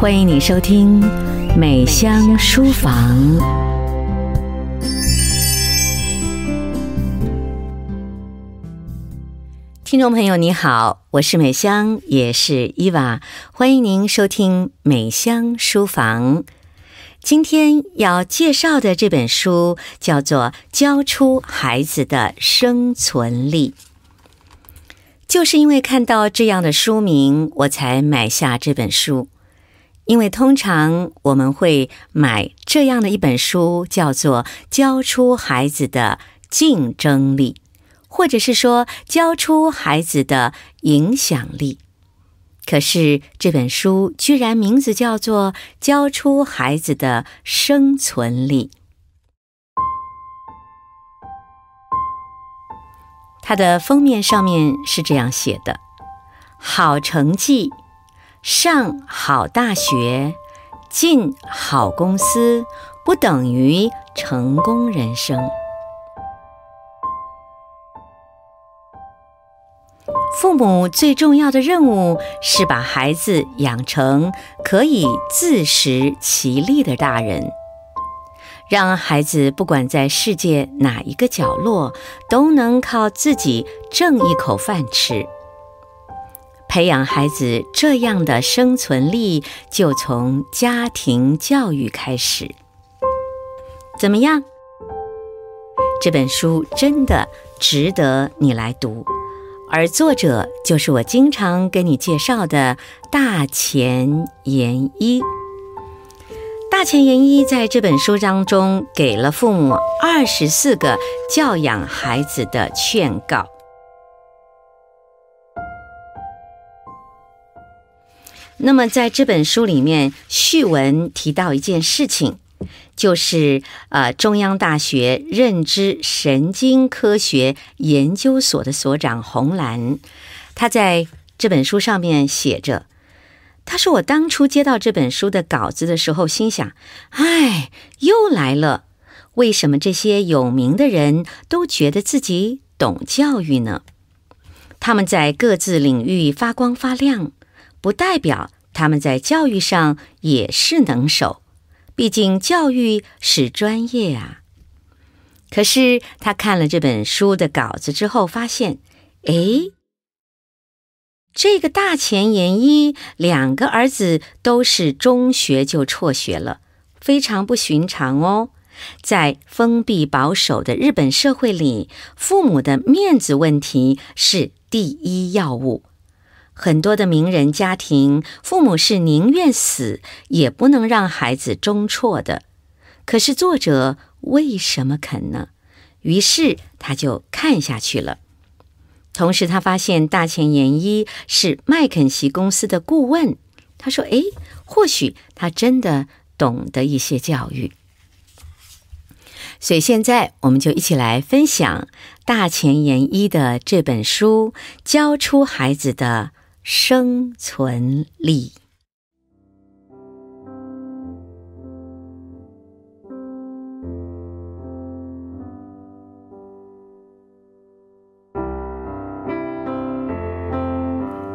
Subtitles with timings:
[0.00, 0.98] 欢迎你收听
[1.58, 3.14] 美香书房。
[9.84, 13.20] 听众朋友，你好，我是美香，也是伊娃，
[13.52, 16.44] 欢迎您收听美香书房。
[17.22, 23.74] 今天要介绍的这本书叫做《教出孩子的生存力》。
[25.28, 29.28] 就是因为看到这样的书名，我才买下这本书。
[30.10, 36.18] 因为通常我们会买这样的一本书，叫做《教出孩子的
[36.50, 37.54] 竞争力》，
[38.08, 41.78] 或者是说教出孩子的影响力。
[42.66, 48.72] 可是这本书居然名字叫做《教出孩子的生存力》。
[53.40, 55.78] 它的封面上面是这样写的
[56.58, 57.70] ：“好成绩，
[58.42, 60.34] 上好大学，
[60.88, 62.64] 进好公司，
[63.04, 65.38] 不等于成功人生。”
[70.40, 74.32] 父母最重要的任务是把孩子养成
[74.64, 77.50] 可以自食其力的大人。
[78.70, 81.92] 让孩子不管在世界哪一个角落，
[82.30, 85.26] 都能靠自己挣一口饭吃。
[86.70, 92.54] 培养孩子这样的生存力，就从家庭教育开始。
[93.98, 94.44] 怎么样？
[96.00, 99.04] 这本书真的值得你来读，
[99.68, 102.78] 而作者就是我经常跟你介绍的
[103.10, 105.20] 大前研一。
[106.70, 110.96] 大前研一在这本书当中给了父母二十四个
[111.34, 113.44] 教养孩子的劝告。
[118.62, 122.36] 那么在这本书里面，序文提到一件事情，
[122.94, 129.98] 就是呃，中央大学认知神经科学研究所的所长洪兰，
[130.54, 131.06] 他在
[131.38, 132.86] 这本书上面写着。
[133.64, 136.72] 他说：“我当初接到这本书的稿子的时候，心想：
[137.10, 137.70] 哎，
[138.00, 138.84] 又来了。
[139.34, 143.82] 为什么这些有名的人都觉得自己懂教育呢？
[144.80, 147.30] 他们在各自领域发光发亮，
[147.80, 151.42] 不代表他们在教育上也是能手。
[151.94, 154.40] 毕竟教育是专业啊。
[155.50, 158.78] 可是他看了这本书的稿子之后，发现，
[159.24, 159.70] 哎。”
[161.32, 166.60] 这个大前研一两个儿子都是中学就辍学了，
[167.00, 168.50] 非常不寻常哦。
[169.00, 175.84] 在封闭保守的日本社会里，父母的面子问题是第一要务。
[176.62, 182.42] 很多的名人家庭，父母是宁愿死也不能让孩子中辍的。
[183.06, 185.48] 可是作者为什么肯呢？
[186.02, 188.18] 于是他就看下去了。
[189.14, 193.38] 同时，他发现大前研一是麦肯锡公司的顾问。
[193.78, 194.24] 他说：“诶，
[194.66, 197.72] 或许他真的懂得一些教育。”
[199.58, 201.88] 所以现在我们就一起来分享
[202.26, 204.52] 大前研一的这本书，
[204.84, 206.32] 教出孩子的
[206.72, 208.52] 生存力。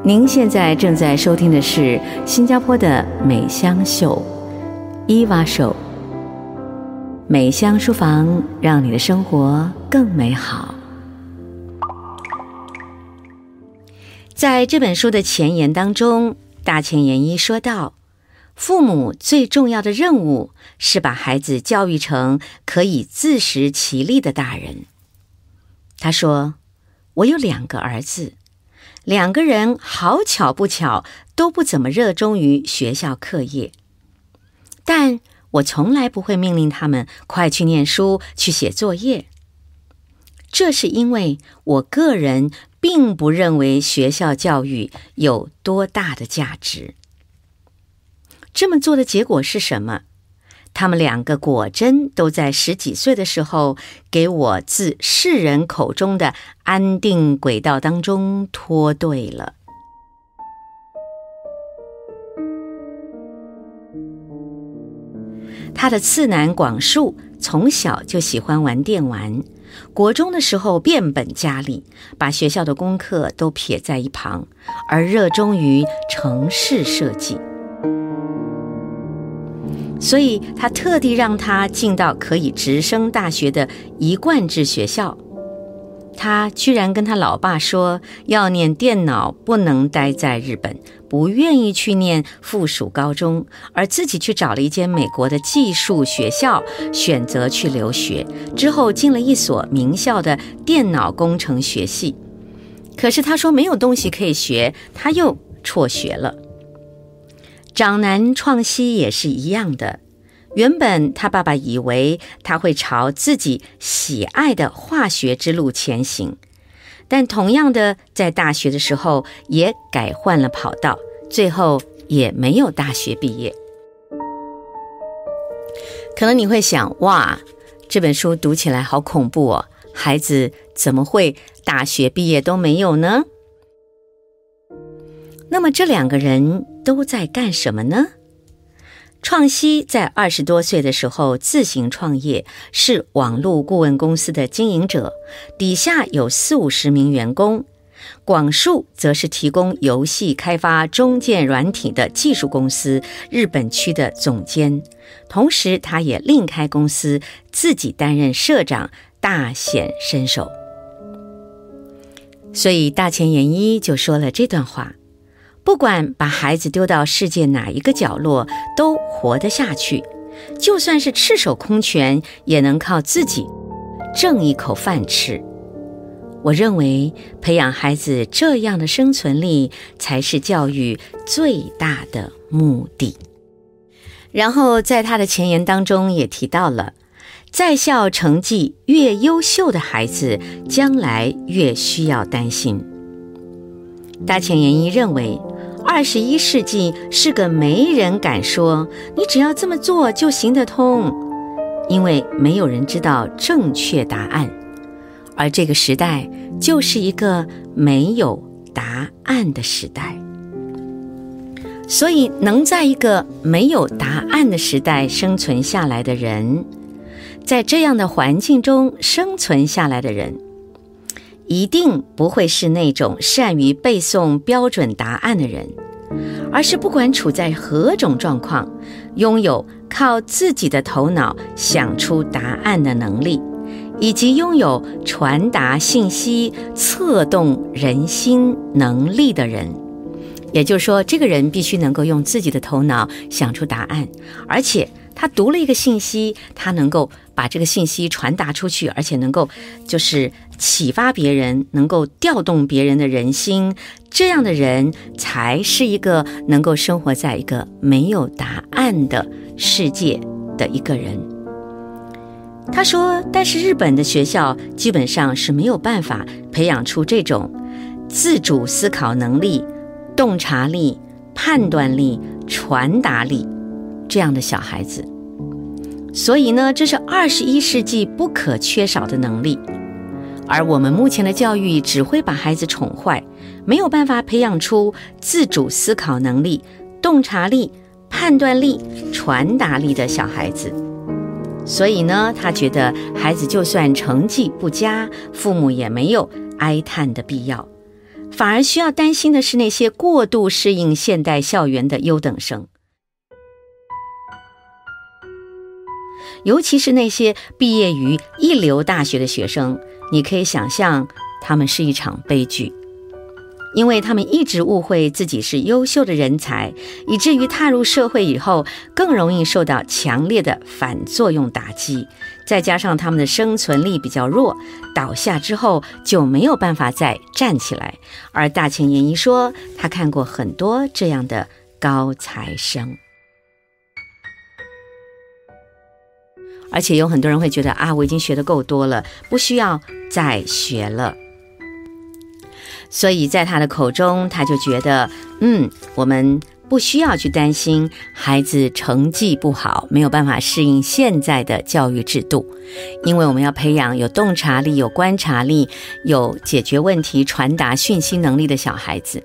[0.06, 4.22] 您现在正在收听的是新加坡的美香秀，
[5.06, 5.76] 伊娃秀。
[7.28, 10.75] 美香书房，让你的生活更美好。
[14.36, 16.36] 在这本书的前言当中，
[16.66, 17.94] 大前研一说道
[18.54, 24.88] ：“父母最重要的任务是把孩子教育成可以自食其力的大人。”
[25.98, 26.56] 他说
[27.16, 28.34] ：“我有两个儿子。”
[29.06, 31.06] 两个人好巧不巧
[31.36, 33.72] 都不怎么热衷于学校课业，
[34.84, 35.22] 但
[35.52, 39.28] 我从来不会命令他们快去念书、去写作业。
[40.52, 42.50] 这是因为我个人
[42.88, 46.94] 并不认为学校教育有多大的价值。
[48.54, 50.02] 这么做的结果是什么？
[50.72, 53.76] 他们两个果真都在十几岁的时候，
[54.12, 59.56] 给我自世人口中的安定轨道当中脱队了。
[65.74, 69.44] 他的次男广树从小就喜欢玩电玩，
[69.94, 71.84] 国中的时候变本加厉，
[72.18, 74.48] 把学校的功课都撇在一旁，
[74.90, 77.38] 而热衷于城市设计。
[80.00, 83.68] 所以他特地让他进到可以直升大学的
[83.98, 85.18] 一贯制学校。
[86.18, 90.78] 他居然跟他老爸说要念电脑，不能待在日本，
[91.10, 96.64] 不愿意去念附属高中，而自己去找了一间美国的技术学校，
[96.94, 98.26] 选择去留学。
[98.56, 102.16] 之后进了一所名校的电脑工程学系。
[102.96, 106.36] 可是他说没有东西可以学，他又辍学了。
[107.74, 110.00] 长男创希也是一样的。
[110.56, 116.38] 原本他爸爸以为他会朝自己喜爱的化学之路前行，
[117.08, 120.98] 但同样的，在大学的时候也改换了跑道，
[121.30, 123.54] 最后也没有大学毕业。
[126.18, 127.38] 可能你会想，哇，
[127.90, 131.36] 这本书读起来好恐怖哦，孩子怎么会
[131.66, 133.26] 大学毕业都没有呢？
[135.50, 138.08] 那么这两个人都在干什么呢？
[139.26, 145.14] 创希在二十多岁的时候自行创业，是网络顾问公司的经营者，
[145.58, 147.66] 底下有四五十名员工。
[148.24, 153.02] 广树则是提供游戏开发中建软体的技术公司
[153.32, 154.84] 日本区的总监，
[155.28, 157.20] 同时他也另开公司，
[157.52, 160.52] 自己担任社长，大显身手。
[162.54, 164.94] 所以大前研一就说了这段话。
[165.66, 168.48] 不管把孩子丢到世界哪一个角落，
[168.78, 170.04] 都活得下去。
[170.60, 173.48] 就算是赤手空拳，也能靠自己
[174.16, 175.44] 挣一口饭吃。
[176.44, 183.18] 我认为培养孩子这样的生存力，才是教育最大的目的。
[184.32, 186.94] 然后在他的前言当中也提到了，
[187.50, 190.40] 在校成绩越优秀的孩子，
[190.70, 192.86] 将来越需要担心。
[194.28, 195.42] 大前研一认为。
[195.86, 201.14] 二十一世纪是个没人敢说你只要这么做就行得通，
[201.88, 204.50] 因为没有人知道正确答案，
[205.36, 206.30] 而这个时代
[206.60, 208.42] 就是一个没有
[208.74, 210.18] 答案的时代。
[211.88, 216.66] 所以，能在一个没有答案的时代生存下来的人，
[217.46, 220.34] 在这样的环境中生存下来的人。
[221.48, 225.70] 一定不会是那种善于背诵标准答案的人，
[226.52, 228.68] 而是不管处在何种状况，
[229.16, 233.40] 拥有靠自己的头脑想出答案的能力，
[234.00, 239.72] 以及拥有传达信息、策动人心能力的人。
[240.52, 244.08] 也就是说，这个人必须能够用自己的头脑想出答案，
[244.48, 249.48] 而且他读了一个信息，他能够把这个信息传达出去，而且能够
[249.86, 250.32] 就是。
[250.58, 253.76] 启发别人，能够调动别人的人心，
[254.10, 259.26] 这样的人才是一个能够生活在一个没有答案的
[259.58, 260.20] 世界
[260.58, 261.20] 的一个人。
[262.72, 267.52] 他说：“但是日本的学校基本上是没有办法培养出这种
[268.10, 269.64] 自主思考能力、
[270.16, 271.00] 洞察力、
[271.36, 273.48] 判断力、传达力
[274.08, 275.06] 这样的小孩子。
[276.12, 279.60] 所以呢，这是二十一世纪不可缺少的能力。”
[280.48, 283.24] 而我们目前的教育只会把孩子宠坏，
[283.66, 286.62] 没有办法培养出自主思考能力、
[287.02, 287.72] 洞察力、
[288.10, 288.80] 判断力、
[289.12, 290.72] 传达力的小孩子。
[291.66, 297.68] 所以呢，他觉得孩子就算成绩不佳，父母也没有哀叹的必要，
[298.32, 302.68] 反而需要担心的是那些过度适应现代校园的优等生，
[306.44, 309.80] 尤其是那些毕业于一流大学的学生。
[310.12, 311.08] 你可以想象，
[311.42, 312.72] 他们是一场悲剧，
[313.74, 316.74] 因为他们一直误会自己是优秀的人才，
[317.08, 322.08] 以至于踏入社会以后更容易受到强烈的反作用打击。
[322.46, 324.56] 再加上他们的生存力比较弱，
[324.94, 327.96] 倒下之后就没有办法再站起来。
[328.32, 331.48] 而大前研一说，他看过很多这样的
[331.80, 332.96] 高材生。
[336.72, 339.80] 而且有很多人会觉得啊，我已经学的够多了，不需要
[340.10, 341.16] 再学了。
[342.90, 345.10] 所以在他的口中，他就觉得，
[345.42, 352.46] 嗯，我们不需要去担心孩子成绩不好，没有办法适应现在的教育制度，
[353.04, 355.68] 因为我们要培养有洞察力、有观察力、
[356.06, 359.24] 有解决问题、传达讯息能力的小孩子。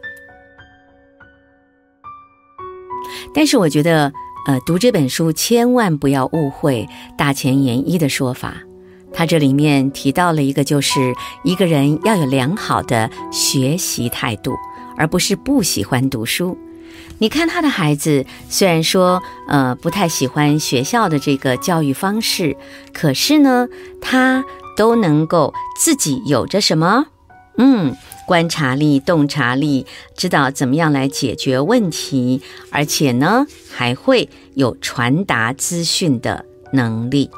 [3.35, 4.12] 但是我觉得。
[4.50, 8.57] 呃，读这本书千万不要误会大前研一的说法。
[9.12, 11.14] 他这里面提到了一个，就是
[11.45, 14.57] 一个人要有良好的学习态度，
[14.97, 16.59] 而不是不喜欢读书。
[17.19, 22.57] 你看他的孩子，虽然说呃不太喜欢学校的这个教育方式，
[22.92, 23.69] 可是呢，
[24.00, 24.45] 他
[24.76, 27.07] 都能够自己有着什么？
[27.62, 27.94] 嗯，
[28.26, 29.84] 观察力、洞察力，
[30.16, 32.40] 知道怎么样来解决问题，
[32.70, 37.28] 而且呢，还会有传达资讯的能力。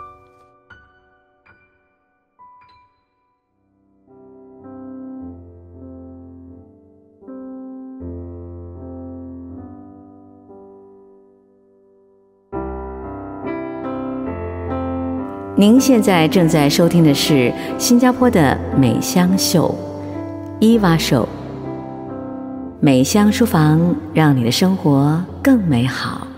[15.56, 19.72] 您现在正在收听的是新加坡的美香秀，
[20.64, 21.28] 伊娃秀。
[22.80, 26.28] 美香书房，让你的生活更美好。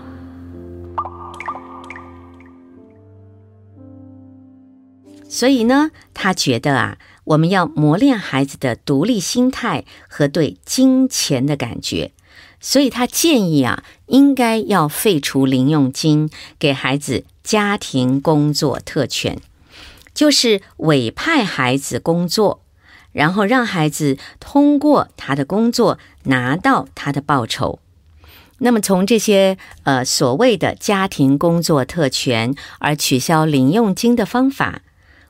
[5.29, 12.11] 所以呢，他觉得啊，我们要磨练孩子的独立心态和对金钱的感觉。
[12.59, 17.25] 所以他建议啊，应该要废除零用金，给孩子。
[17.43, 19.39] 家庭工作特权，
[20.15, 22.61] 就是委派孩子工作，
[23.15, 27.79] 然后让孩子通过他的工作拿到他的报酬。
[28.57, 34.81] 那么从这些呃所谓的家庭工作特权而取消零用金的方法，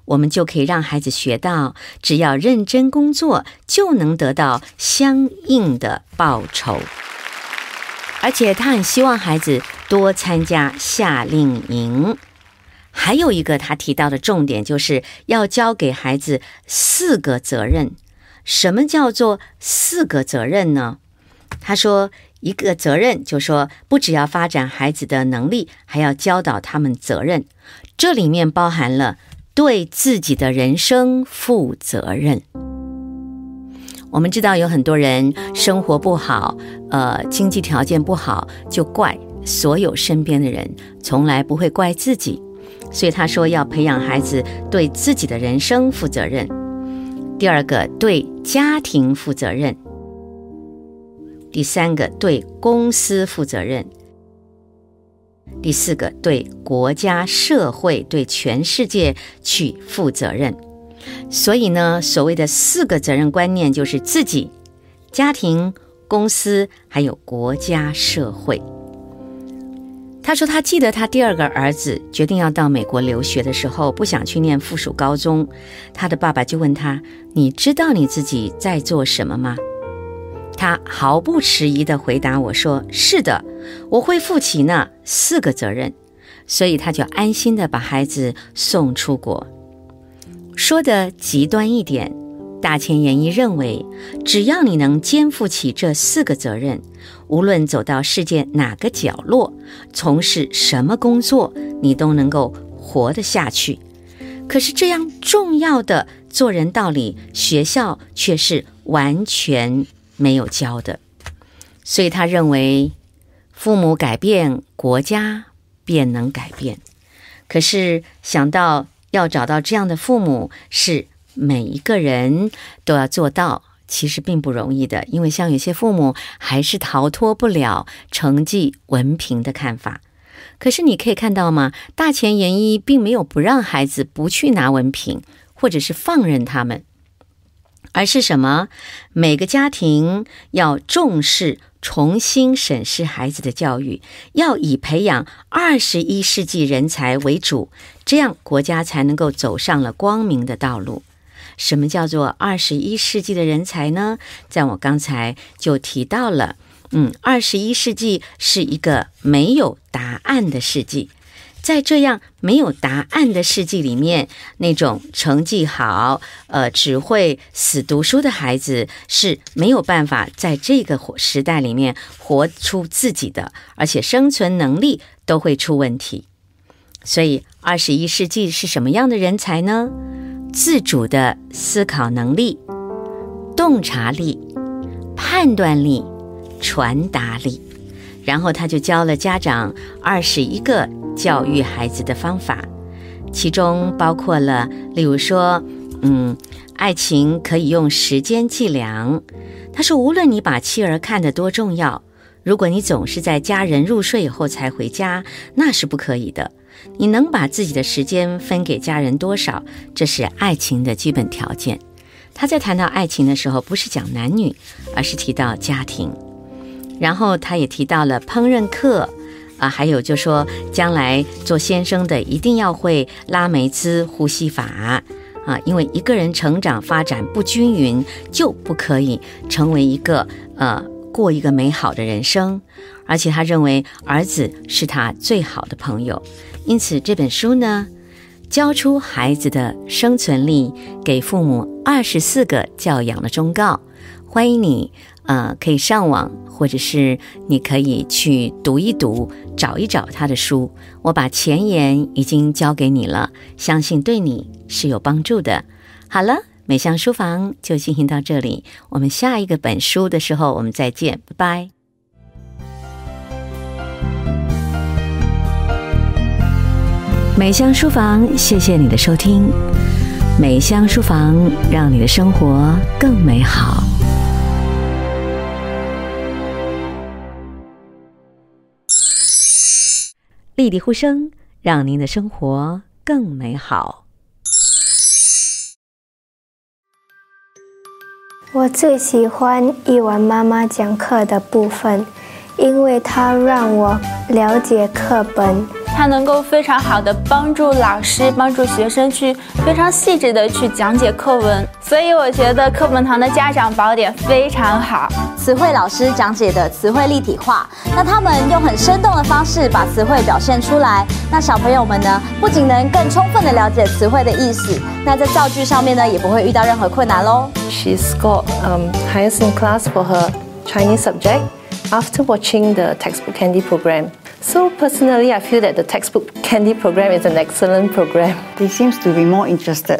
[0.05, 6.79] 我们就可以让孩子学到，只要认真工作，就能得到相应的报酬。
[8.21, 12.17] 而且他很希望孩子多参加夏令营。
[12.97, 17.91] 还有一个他提到的重点，就是要教给孩子四个责任。
[18.45, 20.97] 什么叫做四个责任呢？
[21.59, 22.09] 他说，
[22.39, 27.43] 一个责任就说，不只要发展孩子的能力，还要教导他们责任。
[27.97, 29.17] 这里面包含了
[29.53, 32.41] 对自己的人生负责任。
[34.11, 36.55] 我们知道有很多人生活不好，
[36.91, 40.73] 呃，经济条件不好，就怪所有身边的人，
[41.03, 42.41] 从来不会怪自己。
[42.95, 46.47] 所以他说要培养孩子对自己的人生负责任。
[47.37, 49.75] 第二个，对家庭负责任。
[51.51, 53.85] 第三个，对公司负责任。
[55.61, 60.55] 第四个，对国家、社会、对全世界去负责任。
[61.29, 64.49] 所以呢，所谓的四个责任观念，就是自己、
[65.11, 65.73] 家庭、
[66.07, 68.61] 公司，还有国家、社会。
[70.25, 75.47] 他说，他记得他第二个儿子决定要到美国留学的时候，不想去念附属高中，
[75.93, 76.99] 他的爸爸就问他
[77.33, 79.55] ：“你知道你自己在做什么吗？”
[80.57, 83.45] 他毫不迟疑地回答我说：“是的，
[83.91, 85.93] 我会负起那四个责任。”
[86.47, 89.45] 所以他就安心地把孩子送出国。
[90.55, 92.11] 说的极端一点，
[92.65, 93.85] 大前研一认为，
[94.25, 96.81] 只要你能肩负起这四个责任，
[97.27, 99.53] 无论走到世界哪个角落，
[99.93, 101.53] 从事什么工作，
[101.83, 103.77] 你都能够活得下去。
[104.47, 109.85] 可是这样重要的做人道理，学校却是完全
[110.17, 110.99] 没有教的。
[111.83, 112.93] 所以他认为，
[113.51, 115.45] 父母改变，国家
[115.85, 116.79] 便能改变。
[117.47, 121.05] 可是想到，要找到这样的父母，是
[121.35, 122.49] 每一个人
[122.83, 125.05] 都要做到，其实并不容易的。
[125.07, 130.01] 因为像有些父母还是逃脱不了成绩、文凭的看法。
[130.57, 131.71] 可是你可以看到吗？
[131.95, 135.21] 大前研一并没有不让孩子不去拿文凭，
[135.53, 136.83] 或者是放任他们，
[137.91, 138.69] 而是什么？
[139.13, 141.59] 每个家庭要重视。
[141.81, 144.01] 重新审视孩子的教育，
[144.33, 147.69] 要以培养二十一世纪人才为主，
[148.03, 151.03] 这样国家才能够走上了光明的道路。
[151.57, 154.17] 什么叫做二十一世纪的人才呢？
[154.49, 156.55] 在我刚才就提到了，
[156.91, 161.09] 嗯，二十一世纪是一个没有答案的世纪。
[161.61, 176.25] 在这样没有答案的世纪里面，那种成绩好、呃，只会死读书的孩子是没有办法在这个时代里面活出自己的，而且生存能力都会出问题。
[177.03, 179.89] 所以，二十一世纪是什么样的人才呢？
[180.55, 182.57] 自主的思考能力、
[183.57, 184.39] 洞察力、
[185.13, 186.01] 判断力、
[186.61, 187.59] 传达力。
[188.23, 190.89] 然后他就教了家长二十一个。
[191.15, 192.65] 教育孩子的方法，
[193.31, 195.63] 其中包括了，例如说，
[196.01, 196.35] 嗯，
[196.75, 199.23] 爱情可以用时间计量。
[199.71, 202.01] 他说，无论你把妻儿看得多重要，
[202.43, 206.51] 如果你总是在家人入睡以后才回家，那是不可以的。
[206.97, 209.63] 你能把自己的时间分给家人多少，
[209.93, 211.79] 这是爱情的基本条件。
[212.33, 214.55] 他在谈到爱情的时候，不是讲男女，
[214.95, 216.11] 而是提到家庭。
[216.99, 219.09] 然后他也提到了烹饪课
[219.57, 224.63] 啊，还有就说将来做先生的一定要会拉梅兹呼吸法
[225.45, 230.27] 啊，因为一个人成长发展不均匀，就不可以成为一个
[230.57, 230.83] 呃
[231.15, 232.61] 过一个美好的人生。
[233.05, 236.21] 而且他认为儿子是他最好的朋友，
[236.65, 237.87] 因此这本书呢，
[238.49, 240.73] 教出孩子的生存力，
[241.05, 243.79] 给父母二十四个教养的忠告。
[244.27, 244.91] 欢迎你，
[245.23, 247.17] 呃，可以上网，或者是
[247.47, 250.69] 你可以去读一读，找一找他的书。
[251.03, 255.63] 我把前言已经交给你了，相信对你是有帮助的。
[256.09, 261.69] 好了，美香书房就进行到这里，我们下一个本书的时候我们再见，拜拜。
[267.37, 269.47] 美香书房，谢谢你的收听。
[270.39, 271.35] 美香书房，
[271.71, 273.83] 让你的生活更美好。
[280.55, 281.29] 丽丽呼声，
[281.61, 284.04] 让您的生活更美好。
[288.55, 292.05] 我最喜欢一文妈妈讲课的部分，
[292.55, 295.67] 因为它让我了解课本。
[295.87, 299.33] 它能够非常好的帮助老师、帮助学生去
[299.65, 305.07] 非常细致的去讲解课文，所以我觉得课本堂的家长宝典非常好。
[305.37, 317.51] 词汇老师讲解的词汇立体化，那他们用很生动的方式把词汇表现出来，那小朋友们呢，不仅能更充分的了解词汇的意思，那在造句上面呢，也不会遇到任何困难喽。
[317.69, 320.31] She scored um highest in class for her
[320.65, 321.41] Chinese subject
[321.91, 324.07] after watching the textbook candy program.
[324.41, 328.33] So personally, I feel that the textbook candy program is an excellent program.
[328.57, 329.99] They seems to be more interested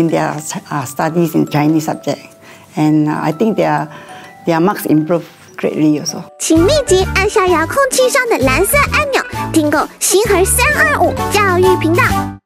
[0.00, 0.34] in their
[0.70, 2.18] uh, studies in Chinese subject,
[2.74, 3.86] and uh, I think their
[4.46, 5.24] their marks improve
[5.56, 6.24] greatly also.
[6.38, 9.22] 请立即按下遥控器上的蓝色按钮，
[9.52, 12.39] 订购星河三二五教育频道。